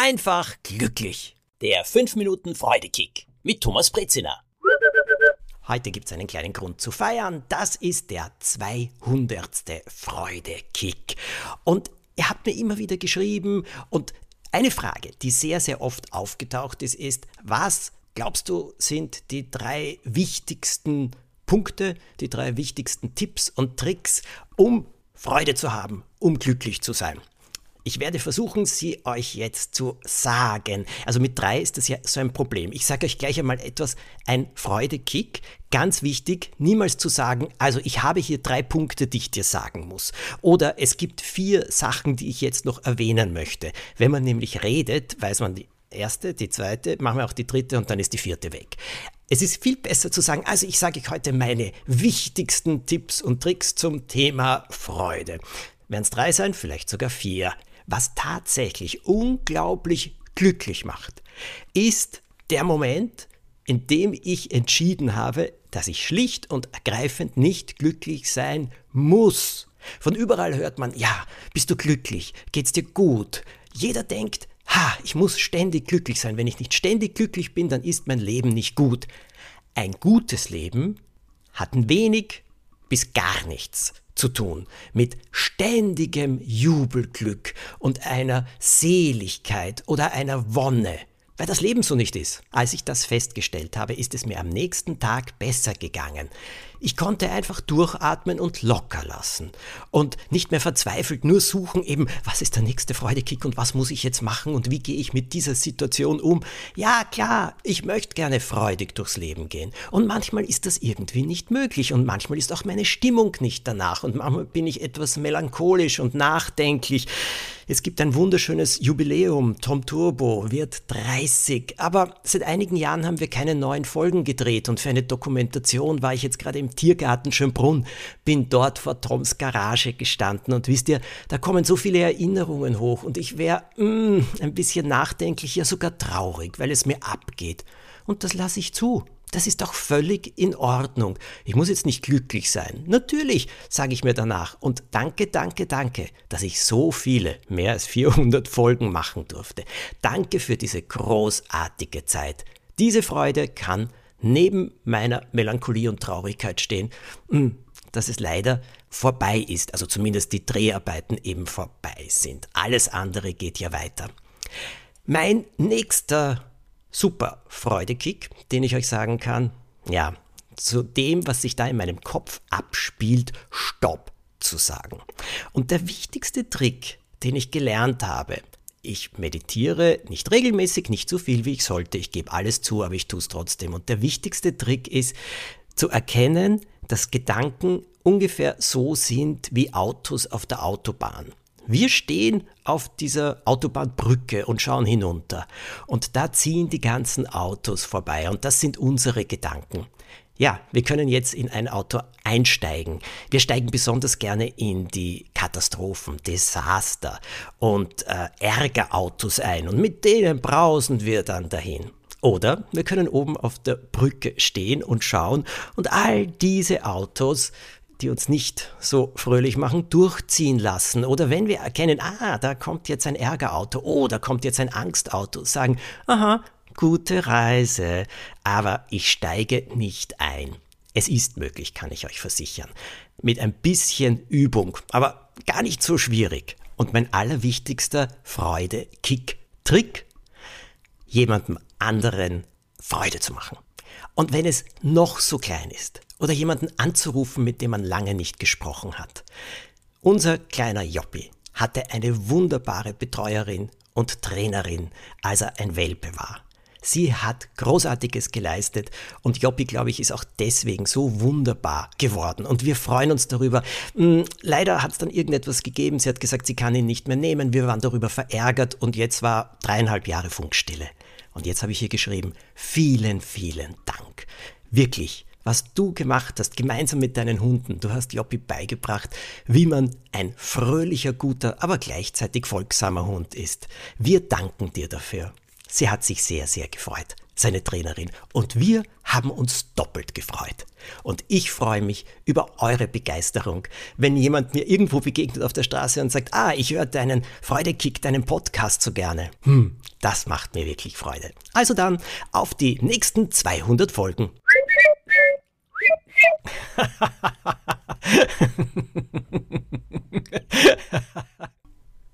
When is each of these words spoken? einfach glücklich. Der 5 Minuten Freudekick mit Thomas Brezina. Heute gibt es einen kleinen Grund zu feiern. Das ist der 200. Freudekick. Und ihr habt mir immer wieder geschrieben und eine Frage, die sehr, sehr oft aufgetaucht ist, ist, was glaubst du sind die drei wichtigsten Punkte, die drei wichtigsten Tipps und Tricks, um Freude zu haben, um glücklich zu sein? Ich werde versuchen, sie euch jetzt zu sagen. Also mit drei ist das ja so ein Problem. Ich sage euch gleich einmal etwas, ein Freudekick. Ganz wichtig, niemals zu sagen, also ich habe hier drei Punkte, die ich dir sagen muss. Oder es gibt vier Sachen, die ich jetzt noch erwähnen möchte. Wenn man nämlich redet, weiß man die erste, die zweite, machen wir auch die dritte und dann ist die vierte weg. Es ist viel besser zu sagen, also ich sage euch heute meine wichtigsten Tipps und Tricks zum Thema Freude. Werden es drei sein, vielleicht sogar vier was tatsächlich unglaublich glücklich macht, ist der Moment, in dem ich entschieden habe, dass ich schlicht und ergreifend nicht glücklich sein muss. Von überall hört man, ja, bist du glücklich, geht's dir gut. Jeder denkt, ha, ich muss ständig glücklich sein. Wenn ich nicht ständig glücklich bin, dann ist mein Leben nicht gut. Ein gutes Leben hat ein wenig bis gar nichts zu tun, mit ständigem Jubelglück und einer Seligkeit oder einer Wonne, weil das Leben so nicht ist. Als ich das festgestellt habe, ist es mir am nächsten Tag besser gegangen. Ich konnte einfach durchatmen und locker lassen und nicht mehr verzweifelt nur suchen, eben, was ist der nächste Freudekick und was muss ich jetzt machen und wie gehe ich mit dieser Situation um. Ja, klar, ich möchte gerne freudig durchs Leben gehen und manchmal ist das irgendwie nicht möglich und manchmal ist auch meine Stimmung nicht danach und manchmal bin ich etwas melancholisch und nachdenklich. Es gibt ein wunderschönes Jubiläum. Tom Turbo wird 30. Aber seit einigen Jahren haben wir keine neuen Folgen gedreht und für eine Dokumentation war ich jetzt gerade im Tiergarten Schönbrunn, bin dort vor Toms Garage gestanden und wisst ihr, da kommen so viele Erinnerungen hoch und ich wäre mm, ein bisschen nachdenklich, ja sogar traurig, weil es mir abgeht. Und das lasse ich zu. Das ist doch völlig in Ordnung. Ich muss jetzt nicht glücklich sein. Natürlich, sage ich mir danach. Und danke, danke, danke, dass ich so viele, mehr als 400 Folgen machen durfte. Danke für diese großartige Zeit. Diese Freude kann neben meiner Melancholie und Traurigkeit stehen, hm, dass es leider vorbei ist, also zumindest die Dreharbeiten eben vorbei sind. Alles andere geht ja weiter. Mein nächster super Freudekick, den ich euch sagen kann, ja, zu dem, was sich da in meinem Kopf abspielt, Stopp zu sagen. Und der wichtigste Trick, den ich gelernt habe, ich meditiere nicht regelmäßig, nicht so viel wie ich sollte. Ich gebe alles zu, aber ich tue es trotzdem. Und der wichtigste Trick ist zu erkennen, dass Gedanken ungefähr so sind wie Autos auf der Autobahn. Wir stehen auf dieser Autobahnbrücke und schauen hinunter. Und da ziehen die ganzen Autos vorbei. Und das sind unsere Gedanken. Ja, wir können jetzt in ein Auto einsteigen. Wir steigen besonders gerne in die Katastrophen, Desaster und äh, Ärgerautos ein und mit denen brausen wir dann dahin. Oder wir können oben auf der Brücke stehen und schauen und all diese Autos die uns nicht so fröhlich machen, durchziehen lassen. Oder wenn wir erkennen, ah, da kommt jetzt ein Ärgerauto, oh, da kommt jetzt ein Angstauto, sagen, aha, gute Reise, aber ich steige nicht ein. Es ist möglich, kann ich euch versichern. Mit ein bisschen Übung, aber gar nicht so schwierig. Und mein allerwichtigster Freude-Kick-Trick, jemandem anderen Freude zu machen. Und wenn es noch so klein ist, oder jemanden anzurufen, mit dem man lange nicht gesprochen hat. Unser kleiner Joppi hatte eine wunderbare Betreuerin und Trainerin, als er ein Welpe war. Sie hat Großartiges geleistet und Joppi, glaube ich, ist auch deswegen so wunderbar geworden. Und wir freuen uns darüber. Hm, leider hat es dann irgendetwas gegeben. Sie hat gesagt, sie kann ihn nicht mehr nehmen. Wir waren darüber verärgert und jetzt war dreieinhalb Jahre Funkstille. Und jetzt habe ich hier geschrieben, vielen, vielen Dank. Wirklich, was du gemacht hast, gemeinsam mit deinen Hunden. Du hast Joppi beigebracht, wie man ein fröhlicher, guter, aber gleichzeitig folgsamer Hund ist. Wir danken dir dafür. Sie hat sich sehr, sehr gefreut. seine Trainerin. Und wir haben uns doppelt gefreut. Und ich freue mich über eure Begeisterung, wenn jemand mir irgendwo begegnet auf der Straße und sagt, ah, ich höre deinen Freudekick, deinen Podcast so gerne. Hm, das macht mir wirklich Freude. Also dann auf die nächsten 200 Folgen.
einfach 0.00 0.56
glücklich. 0.62 1.36
Der 1.60 1.84
5 1.84 2.16
Minuten 2.16 2.54
Freudekick 2.54 3.26
mit 3.42 3.60
Thomas 3.60 3.90
Brezina. 3.90 4.42
Heute 5.68 5.90
gibt 5.90 6.06
es 6.06 6.12
einen 6.14 6.26
kleinen 6.26 6.54
Grund 6.54 6.80
zu 6.80 6.90
feiern. 6.90 7.44
Das 7.50 7.76
ist 7.76 8.08
der 8.08 8.32
200. 8.38 9.82
Freudekick. 9.88 11.16
Und 11.64 11.90
ihr 12.16 12.30
habt 12.30 12.46
mir 12.46 12.56
immer 12.56 12.78
wieder 12.78 12.96
geschrieben 12.96 13.66
und 13.90 14.14
eine 14.52 14.70
Frage, 14.70 15.10
die 15.20 15.30
sehr, 15.30 15.60
sehr 15.60 15.82
oft 15.82 16.14
aufgetaucht 16.14 16.82
ist, 16.82 16.94
ist, 16.94 17.26
was 17.44 17.92
glaubst 18.14 18.48
du 18.48 18.72
sind 18.78 19.30
die 19.30 19.50
drei 19.50 19.98
wichtigsten 20.04 21.10
Punkte, 21.44 21.94
die 22.20 22.30
drei 22.30 22.56
wichtigsten 22.56 23.14
Tipps 23.14 23.50
und 23.50 23.78
Tricks, 23.78 24.22
um 24.56 24.86
Freude 25.12 25.54
zu 25.54 25.74
haben, 25.74 26.04
um 26.18 26.38
glücklich 26.38 26.80
zu 26.80 26.94
sein? 26.94 27.20
Ich 27.82 27.98
werde 27.98 28.18
versuchen, 28.18 28.66
sie 28.66 29.00
euch 29.04 29.34
jetzt 29.34 29.74
zu 29.74 29.96
sagen. 30.04 30.84
Also 31.06 31.18
mit 31.18 31.38
drei 31.38 31.60
ist 31.60 31.76
das 31.76 31.88
ja 31.88 31.96
so 32.02 32.20
ein 32.20 32.32
Problem. 32.32 32.72
Ich 32.72 32.84
sage 32.84 33.06
euch 33.06 33.18
gleich 33.18 33.38
einmal 33.38 33.60
etwas, 33.60 33.96
ein 34.26 34.50
Freudekick. 34.54 35.40
Ganz 35.70 36.02
wichtig, 36.02 36.50
niemals 36.58 36.96
zu 36.96 37.08
sagen, 37.08 37.48
also 37.58 37.80
ich 37.84 38.02
habe 38.02 38.20
hier 38.20 38.38
drei 38.38 38.60
Punkte, 38.62 39.06
die 39.06 39.18
ich 39.18 39.30
dir 39.30 39.44
sagen 39.44 39.86
muss. 39.86 40.12
Oder 40.42 40.80
es 40.80 40.96
gibt 40.96 41.20
vier 41.20 41.70
Sachen, 41.70 42.16
die 42.16 42.28
ich 42.28 42.40
jetzt 42.40 42.64
noch 42.64 42.84
erwähnen 42.84 43.32
möchte. 43.32 43.72
Wenn 43.96 44.10
man 44.10 44.24
nämlich 44.24 44.62
redet, 44.64 45.22
weiß 45.22 45.40
man 45.40 45.54
die 45.54 45.68
erste, 45.90 46.34
die 46.34 46.48
zweite, 46.48 46.96
machen 47.00 47.18
wir 47.18 47.24
auch 47.24 47.32
die 47.32 47.46
dritte 47.46 47.78
und 47.78 47.88
dann 47.88 47.98
ist 47.98 48.12
die 48.12 48.18
vierte 48.18 48.52
weg. 48.52 48.76
Es 49.28 49.42
ist 49.42 49.62
viel 49.62 49.76
besser 49.76 50.10
zu 50.10 50.20
sagen, 50.20 50.42
also 50.44 50.66
ich 50.66 50.78
sage 50.78 50.98
euch 50.98 51.08
heute 51.08 51.32
meine 51.32 51.72
wichtigsten 51.86 52.84
Tipps 52.84 53.22
und 53.22 53.40
Tricks 53.42 53.76
zum 53.76 54.08
Thema 54.08 54.66
Freude. 54.70 55.38
Werden 55.88 56.02
es 56.02 56.10
drei 56.10 56.32
sein, 56.32 56.52
vielleicht 56.52 56.88
sogar 56.88 57.10
vier 57.10 57.52
was 57.90 58.14
tatsächlich 58.14 59.04
unglaublich 59.04 60.16
glücklich 60.34 60.84
macht, 60.84 61.22
ist 61.74 62.22
der 62.50 62.64
Moment, 62.64 63.28
in 63.66 63.86
dem 63.86 64.18
ich 64.22 64.52
entschieden 64.52 65.14
habe, 65.16 65.52
dass 65.70 65.88
ich 65.88 66.04
schlicht 66.04 66.50
und 66.50 66.72
ergreifend 66.72 67.36
nicht 67.36 67.78
glücklich 67.78 68.32
sein 68.32 68.72
muss. 68.92 69.68
Von 69.98 70.14
überall 70.14 70.56
hört 70.56 70.78
man, 70.78 70.96
ja, 70.96 71.26
bist 71.52 71.70
du 71.70 71.76
glücklich, 71.76 72.34
geht's 72.52 72.72
dir 72.72 72.82
gut. 72.82 73.42
Jeder 73.74 74.02
denkt, 74.02 74.48
ha, 74.66 74.96
ich 75.04 75.14
muss 75.14 75.38
ständig 75.38 75.86
glücklich 75.86 76.20
sein. 76.20 76.36
Wenn 76.36 76.46
ich 76.46 76.58
nicht 76.58 76.74
ständig 76.74 77.14
glücklich 77.14 77.54
bin, 77.54 77.68
dann 77.68 77.82
ist 77.82 78.06
mein 78.06 78.18
Leben 78.18 78.50
nicht 78.50 78.74
gut. 78.74 79.06
Ein 79.74 79.92
gutes 79.92 80.50
Leben 80.50 81.00
hat 81.52 81.74
ein 81.74 81.88
wenig 81.88 82.42
bis 82.88 83.12
gar 83.12 83.46
nichts 83.46 83.94
zu 84.20 84.28
tun, 84.28 84.66
mit 84.92 85.16
ständigem 85.32 86.40
Jubelglück 86.42 87.54
und 87.78 88.06
einer 88.06 88.46
Seligkeit 88.58 89.82
oder 89.86 90.12
einer 90.12 90.54
Wonne, 90.54 90.98
weil 91.38 91.46
das 91.46 91.62
Leben 91.62 91.82
so 91.82 91.94
nicht 91.94 92.16
ist. 92.16 92.42
Als 92.50 92.74
ich 92.74 92.84
das 92.84 93.06
festgestellt 93.06 93.78
habe, 93.78 93.94
ist 93.94 94.14
es 94.14 94.26
mir 94.26 94.38
am 94.38 94.50
nächsten 94.50 94.98
Tag 95.00 95.38
besser 95.38 95.72
gegangen. 95.72 96.28
Ich 96.80 96.96
konnte 96.96 97.30
einfach 97.30 97.60
durchatmen 97.60 98.40
und 98.40 98.62
locker 98.62 99.04
lassen 99.04 99.52
und 99.90 100.16
nicht 100.30 100.50
mehr 100.50 100.60
verzweifelt 100.60 101.24
nur 101.24 101.40
suchen, 101.40 101.84
eben, 101.84 102.08
was 102.24 102.40
ist 102.40 102.56
der 102.56 102.62
nächste 102.62 102.94
Freudekick 102.94 103.44
und 103.44 103.56
was 103.56 103.74
muss 103.74 103.90
ich 103.90 104.02
jetzt 104.02 104.22
machen 104.22 104.54
und 104.54 104.70
wie 104.70 104.78
gehe 104.78 104.96
ich 104.96 105.12
mit 105.12 105.34
dieser 105.34 105.54
Situation 105.54 106.20
um. 106.20 106.40
Ja, 106.76 107.04
klar, 107.04 107.54
ich 107.62 107.84
möchte 107.84 108.14
gerne 108.14 108.40
freudig 108.40 108.94
durchs 108.94 109.18
Leben 109.18 109.48
gehen 109.48 109.72
und 109.90 110.06
manchmal 110.06 110.44
ist 110.44 110.64
das 110.64 110.78
irgendwie 110.78 111.22
nicht 111.22 111.50
möglich 111.50 111.92
und 111.92 112.06
manchmal 112.06 112.38
ist 112.38 112.52
auch 112.52 112.64
meine 112.64 112.86
Stimmung 112.86 113.36
nicht 113.40 113.68
danach 113.68 114.02
und 114.02 114.16
manchmal 114.16 114.46
bin 114.46 114.66
ich 114.66 114.82
etwas 114.82 115.16
melancholisch 115.16 116.00
und 116.00 116.14
nachdenklich. 116.14 117.06
Es 117.70 117.84
gibt 117.84 118.00
ein 118.00 118.16
wunderschönes 118.16 118.80
Jubiläum. 118.80 119.60
Tom 119.60 119.86
Turbo 119.86 120.50
wird 120.50 120.82
30. 120.88 121.74
Aber 121.78 122.16
seit 122.24 122.42
einigen 122.42 122.74
Jahren 122.74 123.06
haben 123.06 123.20
wir 123.20 123.30
keine 123.30 123.54
neuen 123.54 123.84
Folgen 123.84 124.24
gedreht 124.24 124.68
und 124.68 124.80
für 124.80 124.88
eine 124.88 125.04
Dokumentation 125.04 126.02
war 126.02 126.12
ich 126.12 126.24
jetzt 126.24 126.40
gerade 126.40 126.58
im 126.58 126.69
Tiergarten 126.70 127.32
Schönbrunn, 127.32 127.86
bin 128.24 128.48
dort 128.48 128.78
vor 128.78 129.00
Toms 129.00 129.38
Garage 129.38 129.92
gestanden 129.92 130.54
und 130.54 130.68
wisst 130.68 130.88
ihr, 130.88 131.00
da 131.28 131.38
kommen 131.38 131.64
so 131.64 131.76
viele 131.76 131.98
Erinnerungen 131.98 132.78
hoch 132.78 133.02
und 133.02 133.18
ich 133.18 133.38
wäre 133.38 133.62
mm, 133.76 134.20
ein 134.40 134.54
bisschen 134.54 134.88
nachdenklich, 134.88 135.56
ja 135.56 135.64
sogar 135.64 135.98
traurig, 135.98 136.58
weil 136.58 136.70
es 136.70 136.86
mir 136.86 137.02
abgeht. 137.02 137.64
Und 138.06 138.24
das 138.24 138.34
lasse 138.34 138.60
ich 138.60 138.72
zu. 138.74 139.04
Das 139.30 139.46
ist 139.46 139.60
doch 139.60 139.74
völlig 139.74 140.36
in 140.36 140.56
Ordnung. 140.56 141.16
Ich 141.44 141.54
muss 141.54 141.68
jetzt 141.68 141.86
nicht 141.86 142.02
glücklich 142.02 142.50
sein. 142.50 142.82
Natürlich, 142.86 143.46
sage 143.68 143.92
ich 143.92 144.02
mir 144.02 144.14
danach. 144.14 144.56
Und 144.58 144.82
danke, 144.90 145.28
danke, 145.28 145.66
danke, 145.66 146.08
dass 146.28 146.42
ich 146.42 146.60
so 146.60 146.90
viele, 146.90 147.38
mehr 147.48 147.72
als 147.72 147.86
400 147.86 148.48
Folgen 148.48 148.90
machen 148.90 149.28
durfte. 149.28 149.64
Danke 150.02 150.40
für 150.40 150.56
diese 150.56 150.82
großartige 150.82 152.04
Zeit. 152.04 152.44
Diese 152.80 153.02
Freude 153.02 153.46
kann 153.46 153.90
neben 154.22 154.72
meiner 154.84 155.26
Melancholie 155.32 155.88
und 155.88 156.00
Traurigkeit 156.00 156.60
stehen, 156.60 156.90
hm, 157.30 157.58
dass 157.92 158.08
es 158.08 158.20
leider 158.20 158.60
vorbei 158.88 159.38
ist, 159.38 159.72
also 159.72 159.86
zumindest 159.86 160.32
die 160.32 160.46
Dreharbeiten 160.46 161.18
eben 161.22 161.46
vorbei 161.46 162.06
sind. 162.08 162.48
Alles 162.52 162.88
andere 162.88 163.34
geht 163.34 163.58
ja 163.58 163.72
weiter. 163.72 164.08
Mein 165.06 165.44
nächster 165.58 166.44
super 166.90 167.42
Freudekick, 167.48 168.30
den 168.52 168.62
ich 168.62 168.74
euch 168.76 168.88
sagen 168.88 169.18
kann, 169.18 169.50
ja, 169.88 170.14
zu 170.56 170.82
dem, 170.82 171.26
was 171.26 171.42
sich 171.42 171.56
da 171.56 171.66
in 171.66 171.76
meinem 171.76 172.00
Kopf 172.00 172.40
abspielt, 172.50 173.32
Stopp 173.50 174.12
zu 174.40 174.58
sagen. 174.58 175.00
Und 175.52 175.70
der 175.70 175.88
wichtigste 175.88 176.50
Trick, 176.50 176.98
den 177.22 177.36
ich 177.36 177.50
gelernt 177.50 178.02
habe, 178.02 178.42
ich 178.82 179.18
meditiere 179.18 180.00
nicht 180.08 180.30
regelmäßig, 180.30 180.88
nicht 180.88 181.08
so 181.08 181.18
viel 181.18 181.44
wie 181.44 181.52
ich 181.52 181.64
sollte. 181.64 181.98
Ich 181.98 182.10
gebe 182.10 182.32
alles 182.32 182.62
zu, 182.62 182.82
aber 182.82 182.94
ich 182.94 183.06
tue 183.06 183.18
es 183.18 183.28
trotzdem. 183.28 183.74
Und 183.74 183.88
der 183.88 184.02
wichtigste 184.02 184.56
Trick 184.56 184.88
ist 184.88 185.14
zu 185.74 185.90
erkennen, 185.90 186.60
dass 186.88 187.10
Gedanken 187.10 187.84
ungefähr 188.02 188.56
so 188.58 188.94
sind 188.94 189.48
wie 189.52 189.72
Autos 189.72 190.26
auf 190.26 190.46
der 190.46 190.64
Autobahn. 190.64 191.32
Wir 191.66 191.88
stehen 191.88 192.48
auf 192.64 192.88
dieser 192.96 193.42
Autobahnbrücke 193.44 194.46
und 194.46 194.60
schauen 194.60 194.86
hinunter. 194.86 195.46
Und 195.86 196.16
da 196.16 196.32
ziehen 196.32 196.68
die 196.68 196.80
ganzen 196.80 197.26
Autos 197.26 197.84
vorbei. 197.84 198.28
Und 198.28 198.44
das 198.44 198.60
sind 198.60 198.78
unsere 198.78 199.24
Gedanken. 199.24 199.86
Ja, 200.40 200.58
wir 200.72 200.82
können 200.82 201.08
jetzt 201.08 201.34
in 201.34 201.50
ein 201.50 201.68
Auto 201.68 202.00
einsteigen. 202.24 203.00
Wir 203.30 203.40
steigen 203.40 203.70
besonders 203.70 204.18
gerne 204.18 204.48
in 204.48 204.88
die 204.88 205.26
Katastrophen, 205.34 206.16
Desaster 206.26 207.20
und 207.58 208.06
äh, 208.06 208.30
Ärgerautos 208.40 209.38
ein 209.38 209.68
und 209.68 209.76
mit 209.76 210.02
denen 210.06 210.40
brausen 210.40 211.04
wir 211.04 211.24
dann 211.24 211.50
dahin. 211.50 211.90
Oder 212.22 212.64
wir 212.72 212.84
können 212.84 213.06
oben 213.06 213.36
auf 213.36 213.58
der 213.58 213.74
Brücke 213.74 214.32
stehen 214.38 214.82
und 214.82 215.04
schauen 215.04 215.44
und 215.76 215.92
all 215.92 216.26
diese 216.26 216.86
Autos 216.86 217.52
die 218.00 218.08
uns 218.08 218.30
nicht 218.30 218.72
so 218.80 219.12
fröhlich 219.14 219.58
machen, 219.58 219.90
durchziehen 219.90 220.58
lassen. 220.58 221.04
Oder 221.04 221.28
wenn 221.28 221.48
wir 221.48 221.58
erkennen, 221.58 222.00
ah, 222.00 222.38
da 222.38 222.54
kommt 222.54 222.88
jetzt 222.88 223.06
ein 223.06 223.14
Ärgerauto, 223.14 223.80
oh, 223.80 224.08
da 224.08 224.18
kommt 224.18 224.42
jetzt 224.46 224.58
ein 224.58 224.72
Angstauto, 224.72 225.44
sagen, 225.44 225.78
aha, 226.06 226.42
gute 226.80 227.26
Reise, 227.26 228.06
aber 228.42 228.86
ich 228.88 229.10
steige 229.10 229.68
nicht 229.74 230.18
ein. 230.18 230.56
Es 230.94 231.08
ist 231.08 231.36
möglich, 231.36 231.74
kann 231.74 231.92
ich 231.92 232.06
euch 232.06 232.20
versichern. 232.20 232.70
Mit 233.20 233.38
ein 233.38 233.52
bisschen 233.52 234.26
Übung, 234.28 234.78
aber 234.90 235.30
gar 235.46 235.62
nicht 235.62 235.82
so 235.82 235.98
schwierig. 235.98 236.56
Und 236.76 236.94
mein 236.94 237.12
allerwichtigster 237.12 238.08
Freude-Kick-Trick, 238.22 240.06
jemandem 241.06 241.58
anderen 241.78 242.46
Freude 242.80 243.20
zu 243.20 243.34
machen. 243.34 243.58
Und 244.14 244.32
wenn 244.32 244.46
es 244.46 244.64
noch 244.80 245.20
so 245.20 245.36
klein 245.36 245.70
ist, 245.70 246.00
oder 246.18 246.32
jemanden 246.32 246.68
anzurufen, 246.78 247.44
mit 247.44 247.60
dem 247.60 247.72
man 247.72 247.84
lange 247.84 248.14
nicht 248.14 248.40
gesprochen 248.40 248.98
hat. 248.98 249.24
Unser 250.00 250.38
kleiner 250.38 250.82
Joppi 250.82 251.30
hatte 251.52 251.90
eine 251.90 252.30
wunderbare 252.30 252.94
Betreuerin 252.94 253.70
und 253.92 254.22
Trainerin, 254.22 254.90
als 255.20 255.42
er 255.42 255.60
ein 255.60 255.76
Welpe 255.76 256.16
war. 256.16 256.42
Sie 256.82 257.14
hat 257.14 257.48
Großartiges 257.56 258.32
geleistet 258.32 258.90
und 259.22 259.38
Joppi, 259.38 259.64
glaube 259.64 259.90
ich, 259.90 260.00
ist 260.00 260.12
auch 260.12 260.24
deswegen 260.38 260.86
so 260.86 261.20
wunderbar 261.20 261.90
geworden. 261.98 262.46
Und 262.46 262.64
wir 262.64 262.76
freuen 262.76 263.12
uns 263.12 263.28
darüber. 263.28 263.62
Hm, 263.94 264.24
leider 264.42 264.82
hat 264.82 264.92
es 264.92 264.98
dann 264.98 265.10
irgendetwas 265.10 265.62
gegeben. 265.62 265.98
Sie 265.98 266.08
hat 266.08 266.20
gesagt, 266.20 266.46
sie 266.46 266.56
kann 266.56 266.74
ihn 266.74 266.86
nicht 266.86 267.08
mehr 267.08 267.16
nehmen. 267.16 267.52
Wir 267.52 267.66
waren 267.66 267.80
darüber 267.80 268.08
verärgert 268.08 268.76
und 268.80 268.96
jetzt 268.96 269.22
war 269.22 269.58
dreieinhalb 269.62 270.08
Jahre 270.08 270.30
Funkstille. 270.30 270.88
Und 271.32 271.46
jetzt 271.46 271.62
habe 271.62 271.72
ich 271.72 271.78
hier 271.78 271.88
geschrieben, 271.88 272.32
vielen, 272.54 273.20
vielen 273.20 273.76
Dank. 273.84 274.26
Wirklich, 274.70 275.26
was 275.44 275.64
du 275.74 275.92
gemacht 275.92 276.38
hast, 276.38 276.56
gemeinsam 276.56 276.98
mit 276.98 277.16
deinen 277.16 277.40
Hunden. 277.40 277.80
Du 277.80 277.90
hast 277.90 278.12
Joppi 278.12 278.38
beigebracht, 278.38 279.10
wie 279.46 279.66
man 279.66 279.94
ein 280.12 280.32
fröhlicher, 280.36 281.12
guter, 281.12 281.62
aber 281.62 281.78
gleichzeitig 281.78 282.46
folgsamer 282.46 283.06
Hund 283.06 283.34
ist. 283.34 283.68
Wir 283.98 284.20
danken 284.20 284.72
dir 284.72 284.88
dafür. 284.88 285.32
Sie 285.70 285.88
hat 285.88 286.04
sich 286.04 286.22
sehr, 286.22 286.46
sehr 286.46 286.68
gefreut. 286.68 287.16
seine 287.40 287.64
Trainerin. 287.64 288.10
Und 288.32 288.60
wir 288.60 288.84
haben 289.02 289.30
uns 289.30 289.72
doppelt 289.74 290.14
gefreut. 290.14 290.66
Und 291.02 291.24
ich 291.28 291.50
freue 291.50 291.82
mich 291.82 292.06
über 292.24 292.52
eure 292.58 292.86
Begeisterung, 292.86 293.66
wenn 293.96 294.16
jemand 294.16 294.54
mir 294.54 294.68
irgendwo 294.68 295.00
begegnet 295.00 295.42
auf 295.42 295.52
der 295.52 295.62
Straße 295.62 296.00
und 296.00 296.12
sagt, 296.12 296.34
ah, 296.34 296.52
ich 296.54 296.72
höre 296.72 296.86
deinen 296.86 297.24
Freudekick, 297.42 298.02
deinen 298.02 298.24
Podcast 298.24 298.82
so 298.82 298.92
gerne. 298.92 299.30
Hm, 299.42 299.76
das 300.00 300.26
macht 300.26 300.54
mir 300.54 300.66
wirklich 300.66 300.96
Freude. 300.96 301.32
Also 301.52 301.74
dann 301.74 302.00
auf 302.32 302.54
die 302.54 302.78
nächsten 302.82 303.30
200 303.30 303.90
Folgen. 303.90 304.30